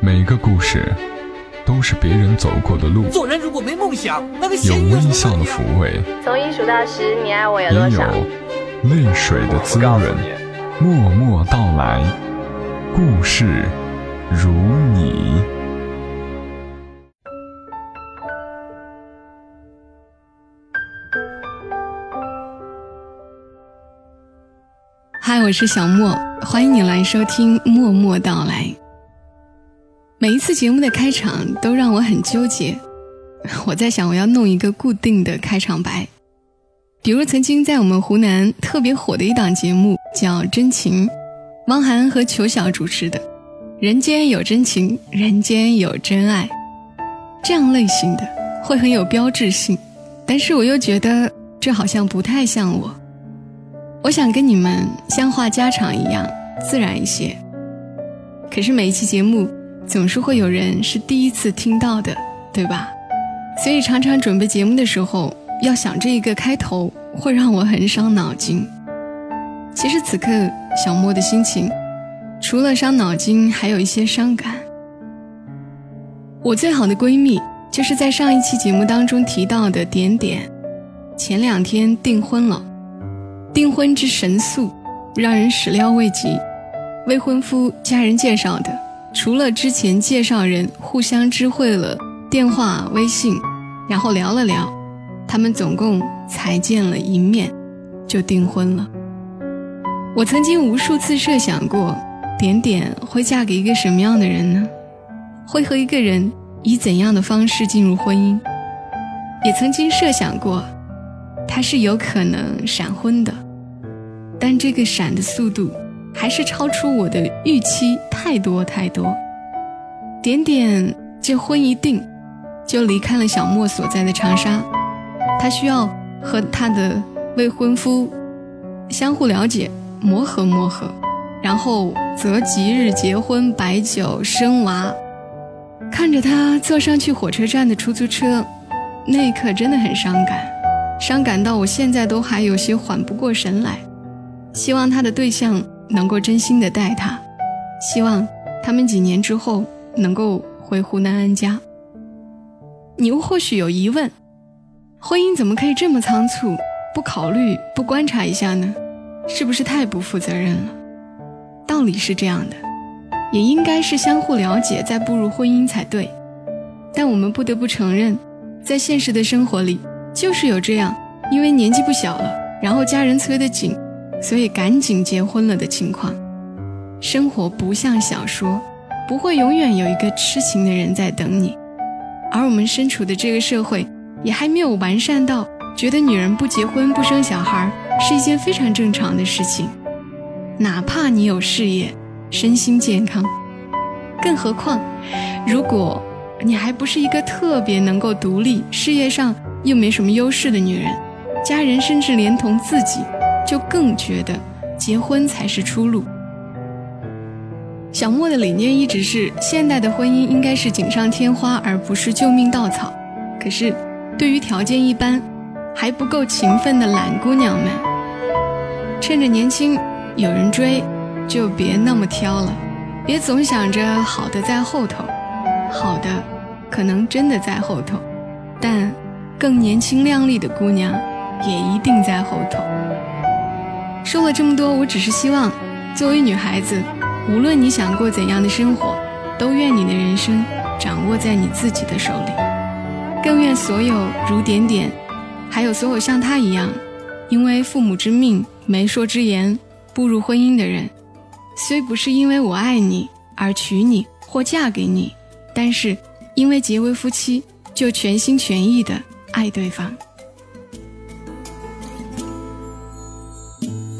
[0.00, 0.94] 每个故事
[1.64, 8.10] 都是别人走过的路，做人如果没梦想，那个有微笑的抚慰，从一数到十，你爱我有也有多少？
[8.84, 10.00] 泪水的滋润。
[10.78, 12.02] 默默到来，
[12.94, 13.64] 故事
[14.30, 14.50] 如
[14.92, 15.42] 你。
[25.22, 26.10] 嗨，我是小莫，
[26.42, 28.62] 欢迎你来收听《默默到来》。
[30.18, 32.74] 每一次节目的开场都让我很纠结，
[33.66, 36.08] 我在想我要弄一个固定的开场白，
[37.02, 41.06] 比如曾经在我们湖南特别火的一档节目叫《真情》，
[41.66, 43.18] 汪涵和裘晓主持的，
[43.78, 46.48] 《人间有真情，人间有真爱》，
[47.44, 48.26] 这样类型的
[48.64, 49.76] 会很有标志性，
[50.24, 52.90] 但是我又觉得这好像不太像我。
[54.02, 56.26] 我想跟你们像话家常一样
[56.66, 57.36] 自然一些，
[58.50, 59.46] 可是每一期节目
[59.86, 62.16] 总是会有人是第一次听到的，
[62.52, 62.88] 对吧？
[63.62, 68.66] 所以常常准备节目的时候，要想这一个开头，会让我很伤脑筋。
[69.74, 70.28] 其实此刻
[70.84, 71.70] 小莫的心情，
[72.40, 74.54] 除了伤脑筋，还有一些伤感。
[76.42, 77.40] 我最好的闺蜜，
[77.70, 80.50] 就是在上一期节目当中提到的点点，
[81.16, 82.62] 前两天订婚了。
[83.54, 84.70] 订婚之神速，
[85.14, 86.38] 让人始料未及。
[87.06, 88.70] 未婚夫家人介绍的，
[89.16, 91.96] 除了之前介绍人互相知会了
[92.30, 93.34] 电话、微信，
[93.88, 94.70] 然后聊了聊，
[95.26, 97.50] 他们总共才见了一面，
[98.06, 98.86] 就订婚了。
[100.14, 101.96] 我曾经无数次设想过，
[102.38, 104.68] 点点会嫁给一个什么样的人呢？
[105.48, 106.30] 会和一个人
[106.62, 108.38] 以怎样的方式进入婚姻？
[109.46, 110.62] 也曾经设想过，
[111.48, 113.32] 他是有可能闪婚的。
[114.38, 115.70] 但这个闪的速度
[116.16, 119.14] 还是超出我的预期太多太多。
[120.22, 122.02] 点点这婚一定，
[122.66, 124.60] 就离开了小莫所在的长沙，
[125.38, 125.86] 他需要
[126.22, 127.00] 和他的
[127.36, 128.10] 未婚夫
[128.88, 130.90] 相互了解、磨合磨合，
[131.42, 134.92] 然后择吉日结婚、摆酒生娃。
[135.92, 138.44] 看着他坐上去火车站的出租车，
[139.06, 140.44] 那一刻真的很伤感，
[140.98, 143.78] 伤感到我现在都还有些缓不过神来。
[144.52, 147.18] 希望他的对象能够真心的待他，
[147.80, 148.26] 希望
[148.62, 149.64] 他们几年之后
[149.94, 151.58] 能够回湖南安家。
[152.96, 154.10] 你又或许有疑问，
[154.98, 156.56] 婚姻怎么可以这么仓促，
[156.94, 158.74] 不考虑、不观察一下呢？
[159.28, 160.72] 是不是太不负责任了？
[161.66, 162.56] 道理是这样的，
[163.32, 166.08] 也应该是相互了解再步入婚姻才对。
[166.94, 168.16] 但我们不得不承认，
[168.62, 169.78] 在现实的生活里，
[170.14, 170.96] 就是有这样，
[171.30, 172.32] 因为年纪不小了，
[172.62, 173.76] 然后家人催得紧。
[174.22, 176.14] 所以赶紧结婚了的情况，
[177.00, 178.60] 生活不像小说，
[179.06, 181.56] 不会永远有一个痴情的人在等你，
[182.32, 183.86] 而我们身处的这个社会
[184.24, 189.68] 也还没有完善到觉得女人不结婚不生小孩是一件非常正常的事情，
[190.58, 191.94] 哪怕你有事业，
[192.30, 193.22] 身心健康，
[194.22, 194.80] 更何况，
[195.46, 196.02] 如果
[196.42, 200.90] 你还不是一个特别能够独立、事业上又没什么优势的女人，
[201.44, 203.00] 家人甚至连同自己。
[203.46, 204.34] 就更觉得
[204.76, 206.04] 结婚才是出路。
[207.92, 212.92] 小莫的理念一直是，现代的婚姻应该是锦上添花，而不是救命稻草。
[213.40, 213.72] 可是，
[214.18, 215.22] 对于条件一般、
[215.74, 217.66] 还不够勤奋的懒姑娘们，
[219.00, 219.78] 趁着年轻
[220.16, 220.82] 有人追，
[221.26, 222.52] 就别那么挑了，
[223.06, 225.04] 别总想着好的在后头，
[225.70, 226.08] 好的
[226.68, 227.96] 可能真的在后头，
[228.60, 228.92] 但
[229.38, 230.92] 更年轻靓丽的姑娘
[231.46, 232.62] 也一定在后头。
[234.06, 235.50] 说了这么多，我只是希望，
[235.96, 236.80] 作为女孩子，
[237.28, 238.96] 无论你想过怎样的生活，
[239.36, 240.44] 都愿你的人生
[240.78, 242.32] 掌握在你自己的手里。
[243.24, 244.92] 更愿所有如点点，
[245.50, 246.72] 还有所有像她一样，
[247.28, 249.58] 因为父母之命、媒妁之言
[249.92, 250.88] 步入婚姻的人，
[251.56, 255.12] 虽不是因为我爱你而娶你或嫁给你，
[255.52, 255.96] 但是
[256.36, 257.42] 因为结为夫妻，
[257.74, 259.92] 就全心全意的爱对方。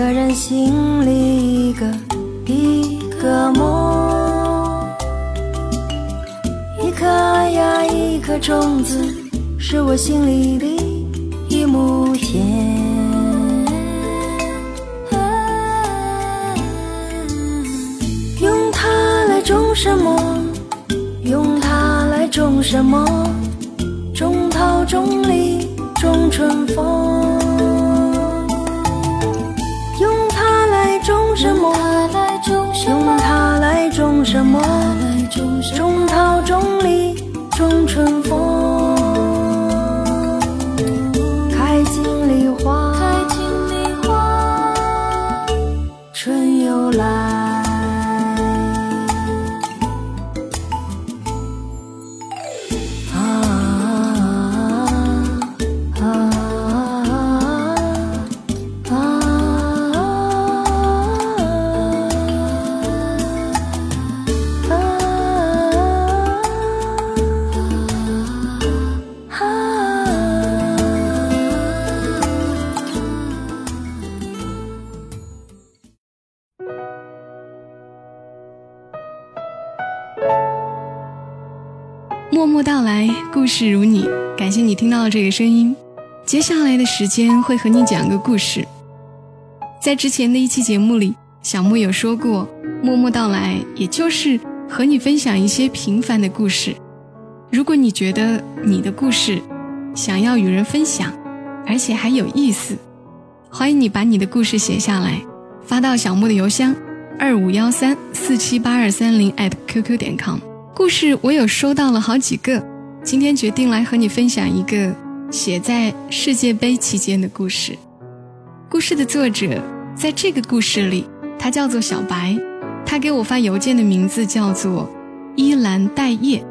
[0.00, 1.84] 个人心里一个
[2.46, 4.88] 一个梦。
[6.82, 8.96] 一颗呀一颗种子
[9.58, 10.66] 是我心里的
[11.50, 12.42] 一亩田。
[18.40, 18.88] 用它
[19.28, 20.18] 来种什么？
[21.24, 23.04] 用它来种什么？
[24.14, 25.68] 种桃种李
[26.00, 27.29] 种春风。
[31.40, 31.72] 什么？
[32.86, 34.60] 用它来种什么？
[35.74, 37.14] 种桃，种李，
[37.56, 38.79] 种春风。
[83.60, 84.08] 事如你。
[84.38, 85.76] 感谢你听到了这个声音。
[86.24, 88.66] 接下来的时间会和你讲个故事。
[89.82, 92.48] 在之前的一期节目里，小木有说过，
[92.82, 96.74] 默默到来，也就是和你分享一些平凡的故事。
[97.50, 99.38] 如果你觉得你的故事
[99.94, 101.12] 想要与人分享，
[101.66, 102.74] 而且还有意思，
[103.50, 105.20] 欢迎你把你的故事写下来，
[105.66, 106.74] 发到小木的邮箱
[107.18, 110.38] 二五幺三四七八二三零 at qq 点 com。
[110.74, 112.64] 故事我有收到了好几个，
[113.02, 114.94] 今天决定来和你分享一个
[115.30, 117.76] 写在世界杯期间的故事。
[118.68, 119.62] 故事的作者
[119.94, 121.06] 在这个故事里，
[121.38, 122.36] 他叫做小白，
[122.84, 124.88] 他给我发邮件的名字叫做
[125.34, 126.44] 伊兰戴叶。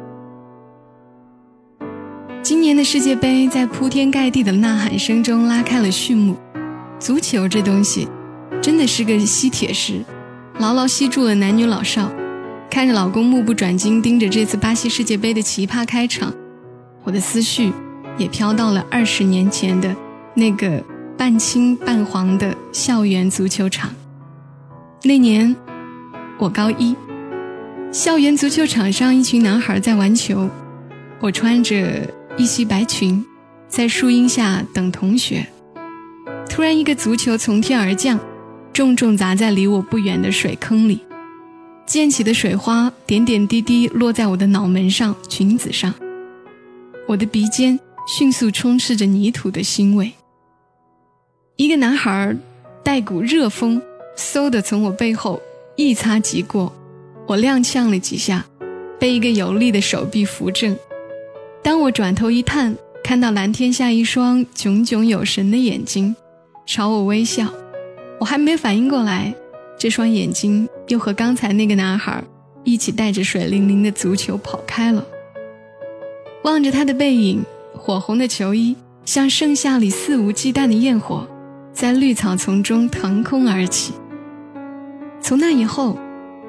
[2.42, 6.36] 今年的世界杯在铺天盖地的呐喊声中拉开了序幕。
[6.98, 8.08] 足球这东西，
[8.60, 10.04] 真的是个吸铁石，
[10.58, 12.10] 牢牢吸住了男女老少。
[12.68, 16.32] 看着老公目不转睛盯着这次巴西世界杯的奇葩开场，
[17.02, 17.72] 我的思绪
[18.18, 19.94] 也飘到了二十年前的
[20.34, 20.82] 那个
[21.16, 23.90] 半青半黄的校园足球场。
[25.02, 25.54] 那年
[26.38, 26.94] 我高一，
[27.90, 30.48] 校园足球场上一群男孩在玩球，
[31.20, 33.24] 我穿着一袭白裙，
[33.68, 35.46] 在树荫下等同学。
[36.48, 38.18] 突然，一个足球从天而降，
[38.72, 41.00] 重重砸在离我不远的水坑里。
[41.86, 45.92] 溅起的水花点点滴滴落在我的脑门上、裙子上，
[47.06, 50.12] 我的鼻尖迅速充斥着泥土的腥味。
[51.56, 52.36] 一个男孩
[52.82, 53.80] 带股热风，
[54.16, 55.40] 嗖的从我背后
[55.76, 56.72] 一擦即过，
[57.26, 58.44] 我踉跄了几下，
[58.98, 60.76] 被一个有力的手臂扶正。
[61.62, 62.74] 当我转头一探，
[63.04, 66.16] 看到蓝天下一双炯炯有神的眼睛，
[66.64, 67.52] 朝我微笑，
[68.18, 69.34] 我还没反应过来。
[69.78, 72.22] 这双眼睛又和刚才那个男孩
[72.64, 75.04] 一起带着水灵灵的足球跑开了。
[76.42, 77.44] 望着他的背影，
[77.74, 81.28] 火红的球衣像盛夏里肆无忌惮的焰火，
[81.72, 83.92] 在绿草丛中腾空而起。
[85.20, 85.98] 从那以后，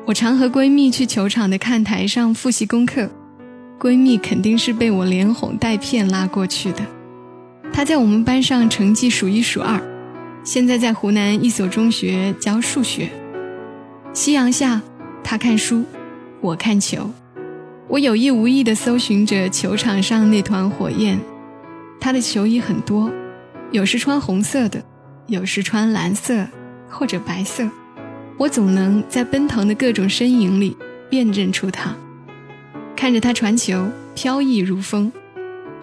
[0.06, 3.10] 我常和闺蜜去球场的看台上复习功课，
[3.78, 6.80] 闺蜜肯定是被我连哄带骗拉过去的。
[7.74, 9.82] 她在我们班上成绩数一数二，
[10.46, 13.10] 现在在湖南一所中学教数学。
[14.14, 14.82] 夕阳下，
[15.22, 15.84] 他看书，
[16.40, 17.10] 我看球。
[17.92, 21.20] 我有意无意地搜寻着球场上那团火焰。
[22.00, 23.12] 他的球衣很多，
[23.70, 24.82] 有时穿红色的，
[25.28, 26.48] 有时穿蓝色
[26.90, 27.70] 或者白色。
[28.38, 30.78] 我总能在奔腾的各种身影里
[31.10, 31.94] 辨认出他。
[32.96, 35.12] 看着他传球，飘逸如风，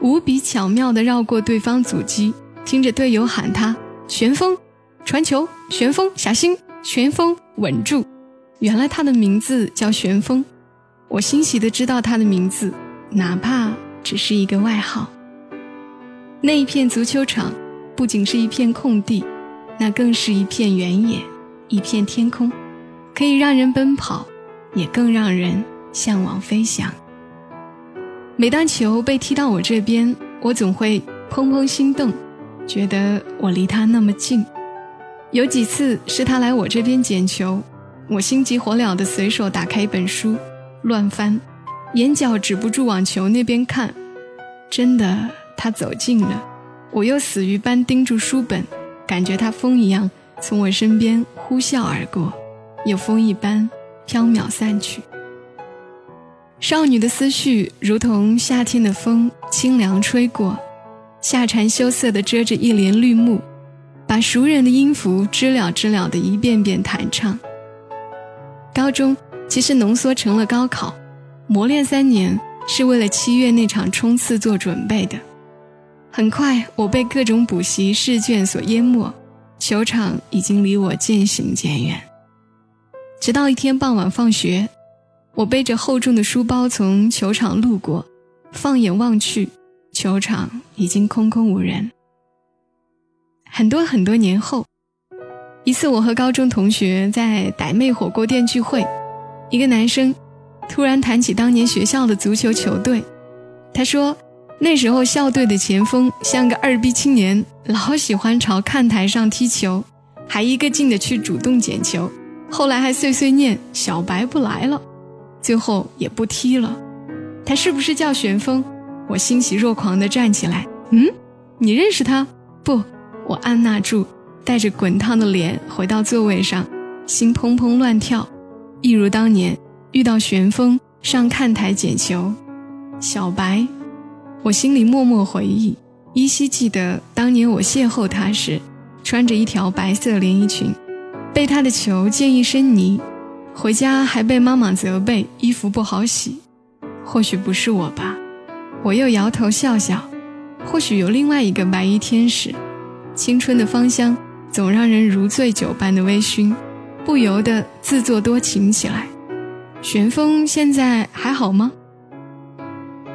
[0.00, 2.32] 无比巧妙地绕过对方阻击。
[2.64, 3.76] 听着队友喊他
[4.08, 4.56] ：“旋风，
[5.04, 5.46] 传球！
[5.68, 6.56] 旋风，小心！
[6.82, 8.06] 旋风，稳住！”
[8.60, 10.42] 原来他的名字叫旋风，
[11.08, 12.70] 我欣喜的知道他的名字，
[13.10, 13.72] 哪怕
[14.04, 15.08] 只是一个外号。
[16.42, 17.50] 那一片足球场
[17.96, 19.24] 不仅是一片空地，
[19.78, 21.20] 那更是一片原野，
[21.68, 22.52] 一片天空，
[23.14, 24.26] 可以让人奔跑，
[24.74, 26.92] 也更让人向往飞翔。
[28.36, 32.12] 每当球被踢到我这边，我总会砰砰心动，
[32.66, 34.44] 觉得我离他那么近。
[35.30, 37.62] 有几次是他来我这边捡球。
[38.10, 40.34] 我心急火燎的随手打开一本书，
[40.82, 41.40] 乱翻，
[41.94, 43.94] 眼角止不住往球那边看。
[44.70, 46.44] 真的，他走近了，
[46.90, 48.64] 我又死鱼般盯住书本，
[49.06, 52.32] 感觉他风一样从我身边呼啸而过，
[52.84, 53.68] 又风一般
[54.06, 55.02] 飘渺散去。
[56.60, 60.58] 少女的思绪如同夏天的风，清凉吹过，
[61.20, 63.40] 夏蝉羞涩地遮着一帘绿幕，
[64.06, 67.38] 把熟人的音符知了知了的一遍遍弹唱。
[68.74, 69.16] 高中
[69.48, 70.94] 其实浓缩成了高考，
[71.46, 75.18] 磨练三年是为了七月那场冲刺做准备的。
[76.10, 79.12] 很快，我被各种补习试卷所淹没，
[79.58, 82.00] 球场已经离我渐行渐远。
[83.20, 84.68] 直到一天傍晚放学，
[85.34, 88.04] 我背着厚重的书包从球场路过，
[88.52, 89.48] 放眼望去，
[89.92, 91.90] 球场已经空空无人。
[93.50, 94.66] 很多很多年后，
[95.64, 98.86] 一次我和高中同学在傣妹火锅店聚会，
[99.50, 100.14] 一个男生
[100.68, 103.02] 突然谈起当年学校的足球球队，
[103.72, 104.16] 他说。
[104.60, 109.84] 那时候校队的前锋像个二逼青年，老喜欢朝看台上踢球，
[110.26, 112.10] 还一个劲的去主动捡球。
[112.50, 114.82] 后来还碎碎念小白不来了，
[115.40, 116.76] 最后也不踢了。
[117.46, 118.64] 他是不是叫旋风？
[119.08, 120.66] 我欣喜若狂地站起来。
[120.90, 121.06] 嗯，
[121.58, 122.26] 你认识他？
[122.64, 122.82] 不，
[123.28, 124.04] 我按捺住，
[124.42, 126.66] 带着滚烫的脸回到座位上，
[127.06, 128.28] 心砰砰乱跳，
[128.80, 129.58] 一如当年
[129.90, 132.32] 遇到旋风上看台捡球，
[133.00, 133.66] 小白。
[134.44, 135.74] 我心里默默回忆，
[136.14, 138.60] 依稀记得当年我邂逅他时，
[139.02, 140.72] 穿着一条白色连衣裙，
[141.34, 143.00] 被他的球溅一身泥，
[143.52, 146.38] 回家还被妈妈责备衣服不好洗。
[147.04, 148.16] 或许不是我吧，
[148.84, 150.00] 我又摇头笑笑。
[150.64, 152.54] 或许有另外一个白衣天使，
[153.16, 154.16] 青春的芳香
[154.52, 156.54] 总让人如醉酒般的微醺，
[157.08, 159.06] 不由得自作多情起来。
[159.80, 161.72] 旋风现在还好吗？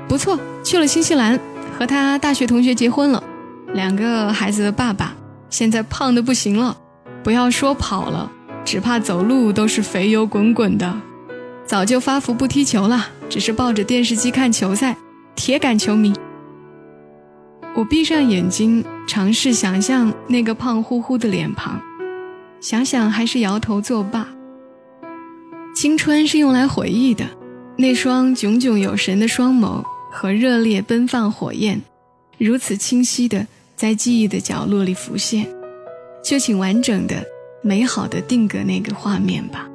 [0.08, 1.40] 不错，去了新西兰，
[1.78, 3.24] 和他大学同学结婚了，
[3.76, 5.14] 两个孩子的爸爸，
[5.48, 6.76] 现在胖的不行了，
[7.24, 8.32] 不要说跑了，
[8.66, 10.92] 只怕走路都是肥油滚滚的。
[11.64, 14.98] 早就发福不踢球了，只是抱着电视机看球赛，
[15.36, 16.12] 铁杆球迷。
[17.76, 21.80] 我闭上眼睛，尝试想象那个胖乎乎的脸庞，
[22.64, 24.26] 想想还是摇头作罢。
[25.76, 27.26] 青春是用来回忆的，
[27.78, 29.84] 那双炯炯有神的双眸。
[30.16, 31.82] 和热烈奔放火焰，
[32.38, 35.48] 如此清晰的在记忆的角落里浮现，
[36.24, 37.26] 就请完整的、
[37.64, 39.68] 美好的定格那个画面吧。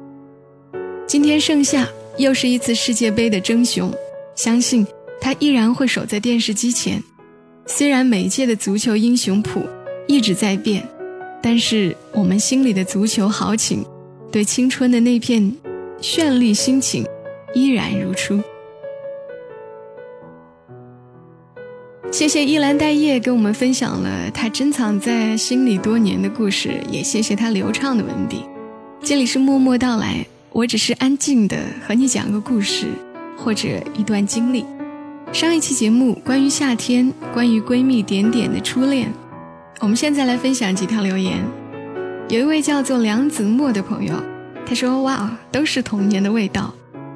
[1.05, 1.85] 今天盛夏，
[2.17, 3.93] 又是一次世界杯的争雄，
[4.33, 4.87] 相信
[5.19, 7.03] 他依然会守在电视机前。
[7.65, 9.61] 虽然每届的足球英雄谱
[10.07, 10.87] 一直在变，
[11.41, 13.85] 但是我们心里的足球豪情，
[14.31, 15.51] 对青春的那片
[16.01, 17.05] 绚丽心情，
[17.53, 18.41] 依然如初。
[22.11, 28.43] 谢谢依兰待叶跟我们分享了他珍藏在心里多年的故事，也谢谢他流畅的文笔。
[29.01, 32.87] 这里是默默到来，我只是安静的和你讲个故事，
[33.37, 34.65] 或者一段经历。
[35.31, 39.13] 上一期节目关于夏天，关于闺蜜点点的初恋，
[39.81, 41.41] 我们现在来分享几条留言。
[42.27, 44.13] 有一位叫做梁子墨的朋友，
[44.65, 46.73] 他说：“哇，都是童年的味道。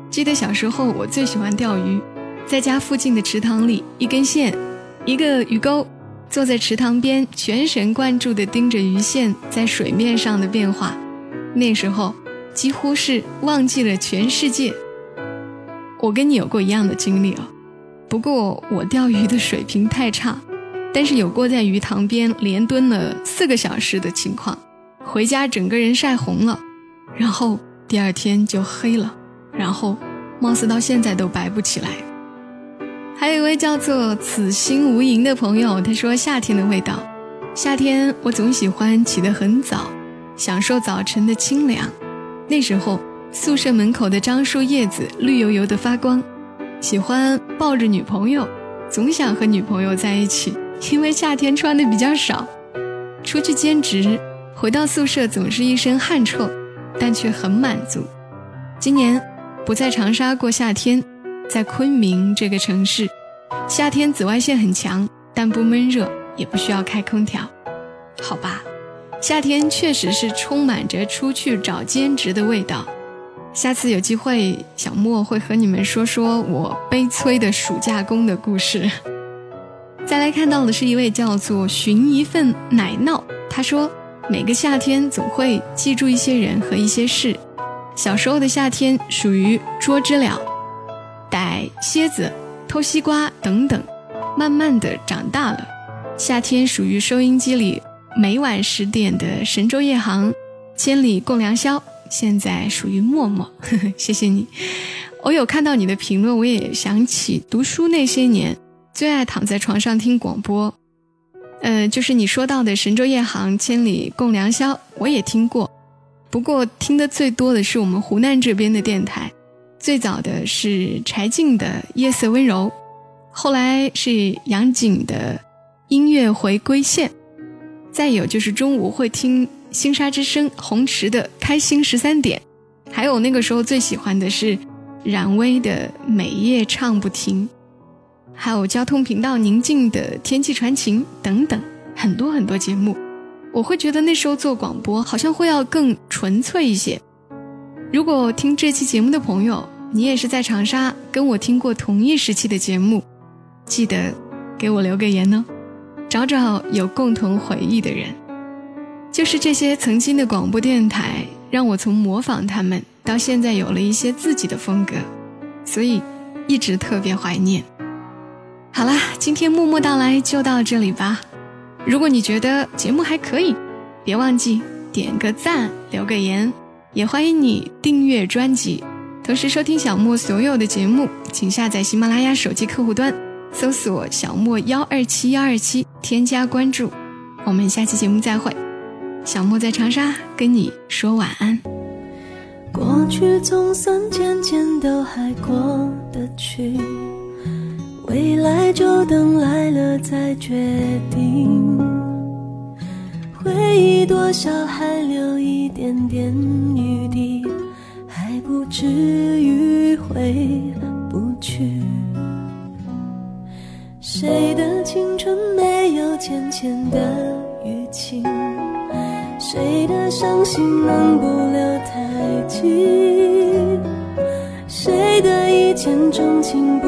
[0.09, 1.99] 记得小时候我最喜欢钓鱼，
[2.45, 4.55] 在家附近的池塘里，一根线。”
[5.05, 5.85] 一个鱼钩，
[6.29, 10.95] 坐在池塘边，全神贯注地盯着鱼线在水面上的变化。
[11.53, 12.15] 那时候
[12.53, 14.73] 几乎是忘记了全世界。
[15.99, 17.41] 我跟你有过一样的经历哦，
[18.07, 20.39] 不过我钓鱼的水平太差，
[20.93, 24.55] 但是有过在鱼塘边连蹲了四个小时的情况，
[25.03, 26.59] 回家整个人晒红了，
[27.17, 29.13] 然后第二天就黑了，
[29.51, 29.97] 然后
[30.39, 31.89] 貌似到现在都白不起来。
[33.17, 36.99] 还有一位叫做此心无垠的朋友，他说：“夏天的味道，
[37.55, 39.89] 夏天我总喜欢起得很早，
[40.35, 41.89] 享受早晨的清凉。
[42.47, 42.99] 那时候
[43.31, 46.21] 宿舍门口的樟树叶子绿油油的发光，
[46.81, 48.47] 喜欢抱着女朋友，
[48.89, 50.53] 总想和女朋友在一起。
[50.91, 52.47] 因为夏天穿的比较少，
[53.23, 54.19] 出去兼职，
[54.55, 56.49] 回到宿舍总是一身汗臭，
[56.99, 58.03] 但却很满足。
[58.79, 59.21] 今年
[59.65, 61.03] 不在长沙过夏天。”
[61.49, 63.07] 在昆明这个城市，
[63.67, 67.41] 夏天紫外线很强，但不闷热，也不需要开空调。
[68.21, 68.63] 好吧，
[69.21, 72.87] 夏天确实是充满着出去找兼职的味道。
[73.53, 78.89] 下次有机会，小莫会和你们说说我悲催的暑假工的故事。
[80.05, 83.89] 再来看到的是一位叫做寻一份奶酪，他说
[84.29, 87.35] 每个夏天总会记住一些人和一些事。
[87.95, 90.39] 小时候的夏天属于捉知了。
[91.29, 92.31] 逮蝎子、
[92.67, 93.81] 偷西瓜等等，
[94.37, 95.67] 慢慢的长大了。
[96.17, 97.81] 夏天属于收音机里
[98.15, 100.29] 每晚十点的《神州夜航》，
[100.77, 101.81] 千里共良宵。
[102.09, 103.49] 现在属于默默，
[103.97, 104.45] 谢谢你。
[105.23, 108.55] 我有看到你的评论，我也想起读书那些年，
[108.93, 110.73] 最爱躺在床上听广播。
[111.61, 115.71] 呃，就是你说到的《神州夜航》《千里共良宵》，我也听过。
[116.29, 119.31] 不过听的最多的是我们湖南这边的电台。
[119.79, 122.71] 最早的是柴静的《夜色温柔》，
[123.31, 125.35] 后来是杨景的
[125.89, 127.09] 《音乐回归线》，
[127.91, 132.41] 再有就是中午会听星沙之声红池的《开心十三点》，
[132.93, 134.57] 还有那个时候最喜欢的是
[135.03, 137.47] 冉薇的《每夜唱不停》。
[138.35, 141.59] 还有交通频道宁静的天气传情等等
[141.95, 142.95] 很多很多节目，
[143.51, 146.99] 我会觉得那时候做广播好像会要更纯粹一些。
[147.91, 153.03] 如果听这期节目的朋友，你也是在长沙跟我听过同一时期的节目，
[153.65, 154.13] 记得
[154.57, 155.45] 给我留个言呢，
[156.09, 158.07] 找找有共同回忆的人。
[159.11, 164.95] 就是这些曾经的广播电台，让我从模仿他们到现在有了一些自己的风格，
[165.63, 166.01] 所以
[166.47, 167.63] 一直特别怀念。
[168.83, 171.21] 好啦，今天默默到来就到这里吧。
[171.85, 173.55] 如果你觉得节目还可以，
[174.03, 174.61] 别忘记
[174.91, 176.51] 点个赞、留个言，
[176.91, 178.83] 也欢迎你订阅专辑。
[179.23, 183.15] 同时收听小莫所有的节目，请下载喜马拉雅手机客户端，
[183.53, 186.91] 搜索“小莫幺二七幺二七”，添加关注。
[187.45, 188.53] 我们下期节目再会。
[189.23, 191.57] 小莫在长沙跟你说晚安。
[192.73, 196.77] 过去总算渐渐都还过得去。
[198.07, 200.53] 未来就等来了再决
[201.09, 201.77] 定，
[203.33, 206.33] 回忆多少还留一点点
[206.75, 207.43] 余地，
[208.07, 208.85] 还不至
[209.41, 210.61] 于回
[211.09, 211.81] 不去。
[214.01, 216.99] 谁的青春没有浅浅的
[217.65, 218.23] 淤青？
[219.39, 223.79] 谁的伤心能不留太近？
[224.67, 226.87] 谁的一见钟情不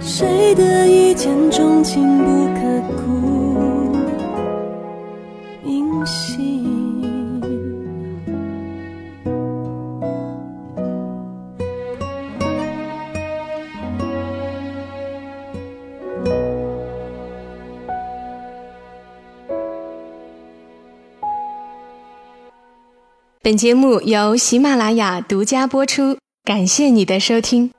[0.00, 2.60] 谁的一见钟情，不可
[2.96, 3.35] 辜？
[23.46, 27.70] 本节目由喜马拉雅独家播出，感谢你的收听。